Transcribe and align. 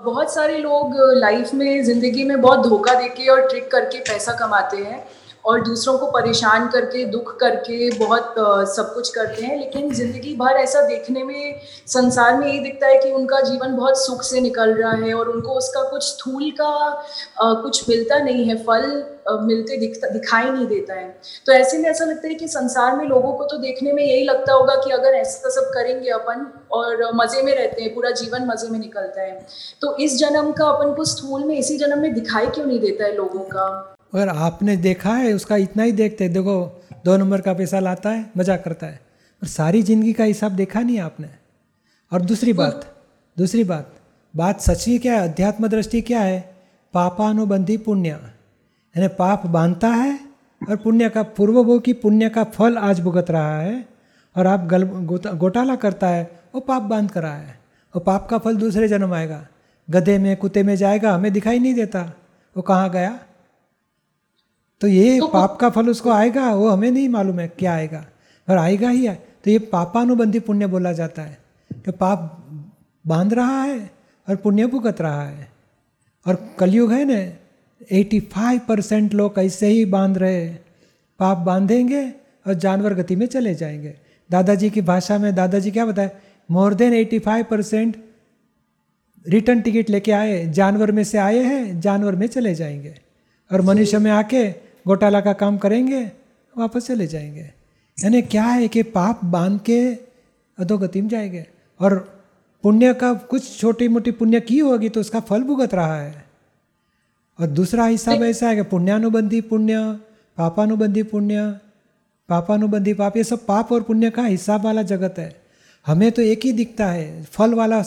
बहुत 0.00 0.32
सारे 0.34 0.56
लोग 0.58 0.94
लाइफ 1.16 1.52
में, 1.54 1.82
ज़िंदगी 1.84 2.22
में 2.24 2.40
बहुत 2.40 2.66
धोखा 2.66 2.94
देके 2.94 3.26
और 3.28 3.40
ट्रिक 3.48 3.70
करके 3.70 3.98
पैसा 4.00 4.32
कमाते 4.32 4.76
हैं। 4.76 5.04
और 5.44 5.60
दूसरों 5.64 5.96
को 5.98 6.06
परेशान 6.12 6.68
करके, 6.68 7.04
दुख 7.06 7.36
करके 7.40 7.90
बहुत 7.98 8.34
सब 8.68 8.92
कुछ 8.94 9.08
करते 9.10 9.42
हैं, 9.42 9.58
लेकिन 9.58 9.92
ज़िंदगी 9.94 10.34
भर 10.36 10.56
ऐसा 10.56 10.82
देखने 10.88 11.22
में, 11.24 11.60
संसार 11.88 12.36
में 12.38 12.46
यही 12.46 12.58
दिखता 12.60 12.86
है 12.86 12.98
कि 12.98 13.10
उनका 13.12 13.40
जीवन 13.42 13.76
बहुत 13.76 14.04
सुख 14.04 14.22
से 14.22 14.40
निकल 14.40 14.74
रहा 14.74 14.92
है 14.96 15.14
और 15.14 15.28
उनको 15.28 15.54
उसका 15.54 15.82
कुछ 15.90 16.02
स्थूल 16.04 16.50
का 16.60 17.52
कुछ 17.62 17.88
मिलता 17.88 18.18
नहीं 18.18 18.44
है, 18.44 18.56
फल 18.58 18.86
मिलते 19.42 19.76
दिखता, 19.76 20.08
दिखाई 20.08 20.44
नहीं 20.44 20.66
देता 20.66 20.94
है। 20.94 21.08
तो 21.46 21.52
ऐसे 21.52 21.78
में 21.78 21.88
ऐसा 21.90 22.04
लगता 22.04 22.28
है 22.28 22.34
कि 22.34 22.48
संसार 22.48 22.96
में 22.96 23.04
लोगों 23.06 23.32
को 23.32 23.44
तो 23.44 23.56
देखने 23.58 23.92
में 23.92 24.02
यही 24.02 24.24
लगता 24.24 24.52
होगा 24.52 24.74
कि 24.76 24.90
अगर 24.90 25.14
ऐसा 25.14 25.50
सब 25.50 25.70
करेंगे 25.74 26.10
अपन 26.10 26.46
और 26.72 27.08
मज़े 27.14 27.42
में 27.42 27.54
रहते 27.54 27.82
हैं, 27.82 27.94
पूरा 27.94 28.10
जीवन 28.12 28.46
मज़े 28.46 28.68
में 28.68 28.78
निकलता 28.78 29.22
है 29.22 29.46
तो 29.82 29.96
इस 29.98 30.18
जन्म 30.18 30.52
का 30.52 30.66
अपन 30.66 30.94
को 30.94 31.04
स्थूल 31.06 31.44
में, 31.44 31.56
इसी 31.56 31.78
जन्म 31.78 31.98
में 31.98 32.12
दिखाई 32.14 32.46
क्यों 32.48 32.66
नहीं 32.66 32.80
देता 32.80 33.04
है 33.04 33.14
लोगों 33.16 33.44
का? 33.46 33.96
अगर 34.12 34.28
आपने 34.28 34.76
देखा 34.76 35.14
है 35.14 35.32
उसका 35.32 35.56
इतना 35.56 35.82
ही 35.82 35.92
देखते 35.92 36.28
देखो 36.28 36.56
दो 37.04 37.16
नंबर 37.16 37.40
का 37.40 37.52
पैसा 37.54 37.80
लाता 37.80 38.10
है 38.10 38.30
मज़ा 38.36 38.56
करता 38.56 38.86
है। 38.86 39.00
और 39.42 39.48
सारी 39.48 39.82
ज़िंदगी 39.82 40.12
का 40.12 40.24
हिसाब 40.24 40.52
देखा 40.52 40.80
नहीं 40.80 40.98
आपने। 41.00 41.28
और 42.12 42.22
दूसरी 42.22 42.52
बात 42.52 42.86
दूसरी 43.36 43.64
बात 43.64 43.92
बात 44.34 44.60
सच्ची 44.60 44.98
क्या 44.98 45.14
है 45.14 45.28
अध्यात्म 45.28 45.68
दृष्टि 45.68 46.00
क्या 46.00 46.20
है? 46.20 46.40
पापानुबंधी 46.94 47.76
पुण्य। 47.76 48.08
यानी 48.08 49.08
पाप 49.08 49.46
बांधता 49.46 49.88
है 49.88 50.18
और 50.60 50.76
पुण्य 50.76 51.08
का 51.08 51.22
पूर्व 51.22 51.78
की 51.78 51.92
पुण्य 51.92 52.28
का 52.28 52.44
फल 52.46 52.76
आज 52.78 53.00
भुगत 53.00 53.30
रहा 53.30 53.60
है। 53.60 53.84
और 54.36 54.46
आप 54.46 54.66
गल 54.66 54.84
घोटाला 54.84 55.76
करता 55.76 56.08
है 56.08 56.30
वो 56.54 56.60
पाप 56.60 56.82
बाँध 56.82 57.10
कर 57.10 57.22
रहा 57.22 57.36
है। 57.36 57.58
वो 57.94 58.00
पाप 58.00 58.28
का 58.28 58.38
फल 58.38 58.56
दूसरे 58.56 58.88
जन्म 58.88 59.14
आएगा। 59.14 59.46
गधे 59.88 60.18
में 60.18 60.36
कुत्ते 60.36 60.62
में 60.62 60.74
जाएगा 60.76 61.12
हमें 61.12 61.32
दिखाई 61.32 61.58
नहीं 61.58 61.74
देता। 61.74 62.02
वो 62.56 62.62
कहाँ 62.62 62.90
गया? 62.90 63.18
तो 64.80 64.88
ये 64.88 65.18
तो 65.18 65.26
पाप 65.26 65.56
का 65.60 65.70
फल 65.70 65.88
उसको 65.88 66.10
आएगा 66.10 66.54
वो 66.54 66.68
हमें 66.68 66.90
नहीं 66.90 67.08
मालूम 67.08 67.40
है 67.40 67.48
क्या 67.48 67.74
आएगा। 67.74 68.04
पर 68.48 68.56
आएगा 68.56 68.88
ही 68.88 69.06
है। 69.06 69.14
तो 69.44 69.50
ये 69.50 69.58
पापानुबंधी 69.58 70.40
पुण्य 70.40 70.66
बोला 70.66 70.92
जाता 70.92 71.22
है 71.22 71.38
कि 71.84 71.90
पाप 71.90 72.46
बाँध 73.04 73.34
रहा 73.34 73.62
है 73.62 73.90
और 74.28 74.36
पुण्य 74.36 74.66
भुगत 74.66 75.00
रहा 75.00 75.26
है। 75.28 75.48
और 76.26 76.54
कलयुग 76.58 76.92
है 76.92 77.04
ना 77.04 77.18
85 77.92 78.58
परसेंट 78.58 79.14
लोग 79.14 79.38
ऐसे 79.38 79.66
ही 79.66 79.84
बाँध 79.84 80.18
रहे 80.18 80.48
पाप 81.20 81.38
बांधेंगे 81.38 82.02
और 82.46 82.54
जानवर 82.54 82.94
गति 82.94 83.16
में 83.16 83.26
चले 83.26 83.54
जाएँगे। 83.54 83.94
दादाजी 84.30 84.70
की 84.70 84.80
भाषा 84.80 85.18
में 85.18 85.34
दादाजी 85.34 85.70
क्या 85.70 85.86
बताए 85.86 86.10
more 86.50 86.74
than 86.74 86.94
85 86.94 87.44
percent 87.44 87.96
return 89.28 89.60
ticket 89.60 89.90
लेके 89.90 90.12
आए 90.12 90.46
जानवर 90.46 90.92
में 90.92 91.04
से 91.04 91.18
आए 91.18 91.38
हैं 91.38 91.80
जानवर 91.80 92.16
में 92.16 92.26
चले 92.26 92.54
जाएँगे। 92.54 92.94
और 93.50 93.60
मनुष्य 93.60 93.98
में 93.98 94.10
आके 94.10 94.69
घोटाला 94.90 95.20
का 95.20 95.32
काम 95.32 95.58
करेंगे 95.58 96.00
वापस 96.54 96.86
चले 96.86 97.06
जाएँगे। 97.06 97.50
यानी 97.98 98.22
क्या 98.22 98.44
है 98.44 98.68
कि 98.68 98.82
पाप 98.82 99.24
बाँध 99.24 99.60
के 99.60 99.80
अधोगति 100.58 101.00
में 101.02 101.08
जाएँगे। 101.08 101.46
और 101.80 101.98
पुण्य 102.64 102.94
का 102.94 103.12
कुछ 103.30 103.58
छोटी 103.60 103.88
मोटी 103.88 104.10
पुण्य 104.10 104.40
की 104.40 104.58
होगी 104.58 104.88
तो 104.88 105.00
उसका 105.00 105.20
फल 105.20 105.42
भुगत 105.42 105.74
रहा 105.74 106.00
है। 106.00 106.24
और 107.38 107.46
दूसरा 107.48 107.84
हिसाब 107.84 108.22
ऐसा 108.22 108.48
है 108.48 108.56
कि 108.56 108.62
पुण्यानुबंधी 108.62 109.40
पुण्य 109.40 109.82
पापानुबंधी 110.38 111.02
पुण्य 111.02 111.46
पापानुबंधी 112.28 112.94
पाप 112.94 113.16
ये 113.16 113.24
सब 113.24 113.46
पाप 113.46 113.72
और 113.72 113.82
पुण्य 113.82 114.10
का 114.10 114.24
हिसाब 114.24 114.64
वाला 114.64 114.82
जगत 114.82 115.14
है। 115.18 115.32
हमें 115.86 116.10
तो 116.12 116.22
एक 116.22 116.44
ही 116.44 116.52
दिखता 116.52 116.86
है 116.86 117.22
फल 117.24 117.54
वाला 117.54 117.80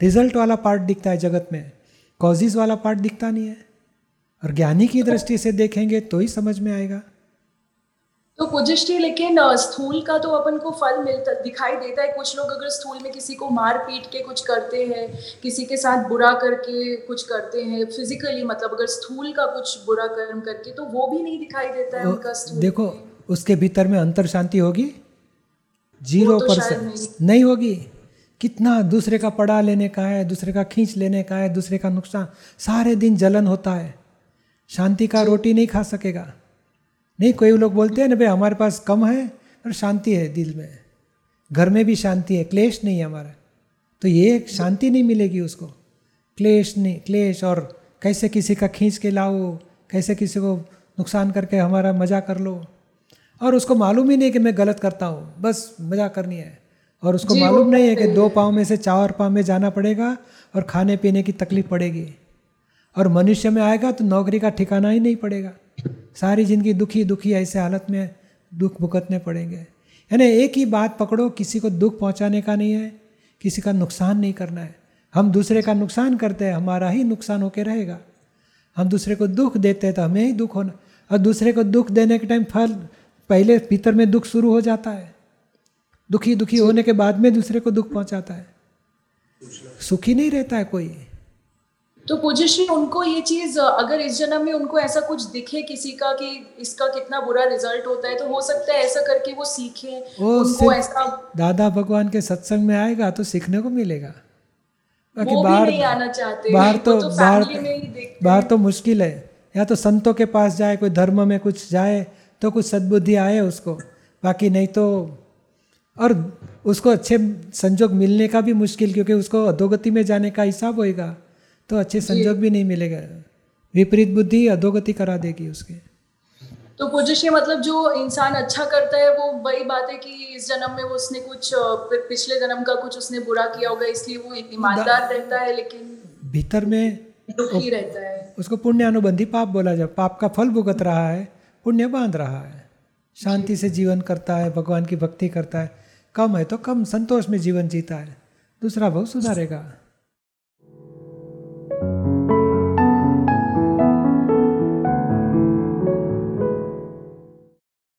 रिज़ल्ट 0.00 0.36
वाला 0.36 0.56
पार्ट 0.56 0.82
दिखता 0.82 1.10
है 1.10 1.16
जगत 1.18 1.48
में। 1.52 1.70
कॉजिज 2.20 2.56
वाला 2.56 2.74
पार्ट 2.76 2.98
दिखता 2.98 3.30
नहीं 3.30 3.46
है। 3.46 3.71
और 4.42 4.52
ज्ञानी 4.52 4.86
की 4.86 5.02
दृष्टि 5.02 5.38
से 5.38 5.52
देखेंगे 5.54 6.00
तो 6.02 6.18
ही 6.18 6.28
समझ 6.28 6.58
में 6.60 6.72
आएगा। 6.72 7.00
तो 8.38 8.46
पुजिष्टि 8.46 8.98
लेकिन 8.98 9.38
स्थूल 9.56 10.00
का 10.02 10.16
तो 10.18 10.28
अपन 10.30 10.56
को 10.58 10.70
फल 10.70 11.02
मिलता 11.04 11.32
दिखाई 11.42 11.76
देता 11.76 12.02
है। 12.02 12.12
कुछ 12.12 12.36
लोग 12.36 12.50
अगर 12.50 12.68
स्थूल 12.68 12.98
में 13.02 13.12
किसी 13.12 13.34
को 13.34 13.48
मार 13.50 13.78
पीट 13.78 14.06
के 14.06 14.22
कुछ 14.22 14.40
करते 14.40 14.84
हैं 14.84 15.06
किसी 15.42 15.64
के 15.64 15.76
साथ 15.76 16.08
बुरा 16.08 16.32
करके 16.34 16.96
कुछ 16.96 17.22
करते 17.22 17.62
हैं 17.62 17.84
फिजिकली 17.86 18.42
मतलब 18.44 18.74
अगर 18.74 18.86
स्थूल 18.88 19.32
का 19.32 19.46
कुछ 19.48 19.76
बुरा 19.86 20.06
कर्म 20.06 20.40
करके 20.40 20.72
तो 20.72 20.84
वो 20.84 21.06
भी 21.06 21.22
नहीं 21.22 21.38
दिखाई 21.38 21.68
देता 21.68 22.00
है 22.00 22.06
उनका 22.06 22.32
स्थूल। 22.32 22.60
देखो 22.60 22.92
उसके 23.28 23.56
भीतर 23.56 23.88
में 23.88 23.98
अंतर 23.98 24.26
शांति 24.26 24.58
होगी? 24.58 24.90
ज़ीरो 26.00 26.38
तो 26.40 26.46
परसेंट 26.46 26.82
नहीं।, 26.82 27.06
नहीं 27.20 27.44
होगी। 27.44 27.74
कितना 28.40 28.80
दूसरे 28.82 29.18
का 29.18 29.28
पड़ा 29.30 29.60
लेने 29.60 29.88
का 29.88 30.02
है 30.02 30.24
दूसरे 30.24 30.52
का 30.52 30.62
खींच 30.64 30.96
लेने 30.96 31.22
का 31.22 31.36
है 31.36 31.48
दूसरे 31.48 31.78
का 31.78 31.88
नुकसान 31.90 32.26
सारे 32.58 32.94
दिन 32.96 33.16
जलन 33.16 33.46
होता 33.46 33.70
है। 33.70 34.01
शांति 34.72 35.06
का 35.06 35.22
रोटी 35.22 35.52
नहीं 35.54 35.66
खा 35.66 35.82
सकेगा। 35.82 36.32
नहीं 37.18 37.32
कोई 37.32 37.50
लोग 37.50 37.74
बोलते 37.74 38.00
हैं 38.02 38.08
ना 38.08 38.14
भाई 38.14 38.26
हमारे 38.26 38.54
पास 38.54 38.78
कम 38.78 39.04
है 39.06 39.26
और 39.66 39.72
शांति 39.72 40.14
है 40.14 40.28
दिल 40.28 40.54
में। 40.54 40.78
घर 41.50 41.70
में 41.70 41.84
भी 41.84 41.96
शांति 41.96 42.36
है 42.36 42.44
क्लेश 42.44 42.80
नहीं 42.84 42.98
है 42.98 43.04
हमारा। 43.04 43.34
तो 44.02 44.08
ये 44.08 44.46
शांति 44.48 44.90
नहीं 44.90 45.02
मिलेगी 45.04 45.40
उसको। 45.40 45.66
क्लेश 46.38 46.76
नहीं 46.78 47.00
क्लेश 47.00 47.44
और 47.44 47.60
कैसे 48.02 48.28
किसी 48.28 48.54
का 48.54 48.66
खींच 48.66 48.98
के 48.98 49.10
लाओ 49.10 49.56
कैसे 49.90 50.14
किसी 50.14 50.40
को 50.40 50.54
नुकसान 50.98 51.30
करके 51.30 51.56
हमारा 51.56 51.92
मज़ा 51.92 52.20
कर 52.20 52.38
लो। 52.38 52.64
और 53.40 53.54
उसको 53.54 53.74
मालूम 53.74 54.10
ही 54.10 54.16
नहीं 54.16 54.30
कि 54.32 54.38
मैं 54.38 54.56
गलत 54.58 54.80
करता 54.80 55.06
हूँ। 55.06 55.34
बस 55.40 55.76
मज़ा 55.80 56.08
करनी 56.08 56.36
है। 56.36 56.58
और 57.02 57.14
उसको 57.14 57.34
मालूम 57.34 57.68
नहीं 57.68 57.88
है 57.88 57.94
कि 57.96 58.06
दो 58.06 58.28
पाँव 58.28 58.50
में 58.50 58.64
से 58.64 58.76
चार 58.76 59.12
पाँव 59.12 59.30
में 59.30 59.42
जाना 59.42 59.70
पड़ेगा 59.70 60.16
और 60.54 60.62
खाने 60.62 60.96
पीने 60.96 61.22
की 61.22 61.32
तकलीफ़ 61.32 61.66
पड़ेगी। 61.66 62.08
और 62.96 63.08
मनुष्य 63.08 63.50
में 63.50 63.60
आएगा 63.62 63.90
तो 63.92 64.04
नौकरी 64.04 64.38
का 64.40 64.50
ठिकाना 64.50 64.88
ही 64.88 65.00
नहीं 65.00 65.16
पड़ेगा। 65.16 65.52
सारी 66.16 66.44
ज़िंदगी 66.44 66.72
दुखी 66.74 67.04
दुखी 67.04 67.32
ऐसे 67.32 67.58
हालत 67.58 67.86
में 67.90 68.10
दुख 68.52 68.80
भुगतने 68.80 69.18
पड़ेंगे। 69.18 69.56
यानी 69.56 70.24
एक 70.24 70.56
ही 70.56 70.64
बात 70.66 70.96
पकड़ो, 70.98 71.28
किसी 71.30 71.60
को 71.60 71.70
दुख 71.70 71.98
पहुँचाने 71.98 72.40
का 72.42 72.56
नहीं 72.56 72.72
है, 72.72 72.92
किसी 73.40 73.62
का 73.62 73.72
नुकसान 73.72 74.18
नहीं 74.18 74.32
करना 74.32 74.60
है। 74.60 74.74
हम 75.14 75.30
दूसरे 75.32 75.62
का 75.62 75.74
नुकसान 75.74 76.16
करते 76.16 76.44
हैं, 76.44 76.54
हमारा 76.54 76.88
ही 76.90 77.04
नुकसान 77.04 77.42
होके 77.42 77.62
रहेगा। 77.62 77.98
हम 78.76 78.88
दूसरे 78.88 79.14
को 79.14 79.26
दुख 79.28 79.56
देते 79.56 79.86
हैं 79.86 79.94
तो 79.96 80.02
हमें 80.02 80.24
ही 80.24 80.32
दुख 80.32 80.54
होना। 80.54 80.72
और 81.10 81.18
दूसरे 81.18 81.52
को 81.52 81.62
दुख 81.64 81.90
देने 81.90 82.18
के 82.18 82.26
टाइम 82.26 82.44
फल 82.44 82.72
पहले 83.30 83.56
भीतर 83.70 83.94
में 83.94 84.10
दुख 84.10 84.26
शुरू 84.26 84.50
हो 84.50 84.60
जाता 84.60 84.90
है। 84.90 85.14
दुखी 86.10 86.34
दुखी 86.34 86.56
होने 86.56 86.82
के 86.82 86.92
बाद 86.92 87.18
में 87.18 87.32
दूसरे 87.34 87.60
को 87.60 87.70
दुख 87.70 87.92
पहुंचाता 87.92 88.34
है। 88.34 88.46
सुखी 89.80 90.14
नहीं 90.14 90.30
रहता 90.30 90.56
है 90.56 90.64
कोई। 90.64 90.86
तो 92.06 92.16
पूजश्री 92.16 92.66
उनको 92.66 93.02
ये 93.04 93.20
चीज़ 93.20 93.58
अगर 93.60 94.00
इस 94.00 94.18
जन्म 94.18 94.44
में 94.44 94.52
उनको 94.52 94.78
ऐसा 94.78 95.00
कुछ 95.00 95.22
दिखे 95.32 95.62
किसी 95.62 95.90
का 95.92 96.12
कि 96.12 96.30
इसका 96.60 96.86
कितना 96.94 97.20
बुरा 97.20 97.44
रिज़ल्ट 97.44 97.86
होता 97.86 98.08
है 98.08 98.18
तो 98.18 98.26
हो 98.28 98.40
सकता 98.40 98.72
है 98.74 98.84
ऐसा 98.84 99.00
करके 99.06 99.32
वो 99.32 99.44
सीखे 99.44 99.98
वो 100.20 100.32
उनको 100.38 100.72
ऐसा 100.72 101.04
दादा 101.36 101.68
भगवान 101.70 102.08
के 102.08 102.20
सत्संग 102.20 102.66
में 102.66 102.76
आएगा 102.76 103.10
तो 103.10 103.24
सीखने 103.24 103.60
को 103.60 103.70
मिलेगा। 103.70 104.12
बाकी 105.16 105.42
बाहर 105.42 105.66
नहीं 105.66 105.82
आना 105.84 106.08
चाहते 106.08 106.52
बाहर 106.52 106.76
तो, 106.76 107.00
तो 107.00 107.08
बाहर 107.08 107.44
बाहर 108.22 108.42
तो 108.42 108.56
मुश्किल 108.58 109.02
है। 109.02 109.30
या 109.54 109.64
तो 109.64 109.74
संतों 109.76 110.14
के 110.14 110.24
पास 110.26 110.56
जाए 110.56 110.76
कोई 110.76 110.90
धर्म 110.90 111.26
में 111.28 111.38
कुछ 111.40 111.70
जाए 111.70 112.06
तो 112.42 112.50
कुछ 112.50 112.66
सद्बुद्धि 112.66 113.14
आए 113.16 113.40
उसको। 113.40 113.74
बाकी 114.22 114.50
नहीं 114.50 114.66
तो 114.68 114.86
और 115.96 116.12
उसको 116.66 116.90
अच्छे 116.90 117.18
संजोग 117.54 117.92
मिलने 117.94 118.28
का 118.28 118.40
भी 118.40 118.52
मुश्किल 118.52 118.92
क्योंकि 118.92 119.12
उसको 119.14 119.44
अधोगति 119.46 119.90
में 119.90 120.04
जाने 120.04 120.30
का 120.30 120.42
हिसाब 120.42 120.76
होएगा। 120.76 121.14
तो 121.72 121.78
अच्छे 121.78 122.00
संजोग 122.00 122.36
भी 122.36 122.48
नहीं 122.50 122.64
मिलेगा। 122.64 122.98
विपरीत 123.74 124.08
बुद्धि 124.08 124.46
अधोगति 124.48 124.92
करा 124.92 125.16
देगी 125.16 125.48
उसके। 125.48 125.74
तो 126.78 126.88
पूज्य 126.88 127.30
मतलब 127.30 127.60
जो 127.60 127.92
इंसान 127.94 128.34
अच्छा 128.34 128.64
करता 128.64 128.98
है 128.98 129.14
वो 129.16 129.30
वही 129.44 129.64
बात 129.64 129.90
है 129.90 129.96
कि 129.98 130.10
इस 130.36 130.48
जन्म 130.48 130.74
में 130.76 130.82
वो 130.84 130.94
उसने 130.94 131.20
कुछ 131.20 131.50
पिछले 131.54 132.38
जन्म 132.40 132.62
का 132.62 132.74
कुछ 132.74 132.98
उसने 132.98 133.20
बुरा 133.20 133.46
किया 133.46 133.70
होगा 133.70 133.86
इसलिए 133.86 134.16
वो 134.16 134.34
ईमानदार 134.34 135.12
रहता 135.14 135.40
है 135.40 135.56
लेकिन 135.56 135.98
भीतर 136.24 136.64
में 136.64 137.06
दुखी 137.30 137.70
रहता 137.70 138.00
है। 138.00 138.34
उसको 138.38 138.56
पुण्य 138.56 138.84
अनुबंधी 138.84 139.24
पाप 139.24 139.48
बोला 139.48 139.74
जाए 139.74 139.86
पाप 139.86 140.18
का 140.20 140.28
फल 140.28 140.48
भुगत 140.48 140.82
रहा 140.82 141.08
है 141.08 141.28
पुण्य 141.66 141.86
बाँध 141.86 142.16
रहा 142.16 142.40
है। 142.40 142.70
शांति 143.16 143.56
से 143.56 143.70
जीवन 143.70 144.00
करता 144.00 144.36
है 144.36 144.50
भगवान 144.50 144.86
की 144.86 144.96
भक्ति 144.96 145.28
करता 145.28 145.58
है। 145.58 145.70
कम 146.14 146.36
है 146.36 146.44
तो 146.44 146.56
कम 146.56 146.84
संतोष 146.84 147.28
में 147.28 147.38
जीवन 147.38 147.68
जीता 147.68 147.96
है। 147.96 148.16
दूसरा 148.62 148.88
बहुत 148.90 149.10
सुधारेगा। 149.10 149.62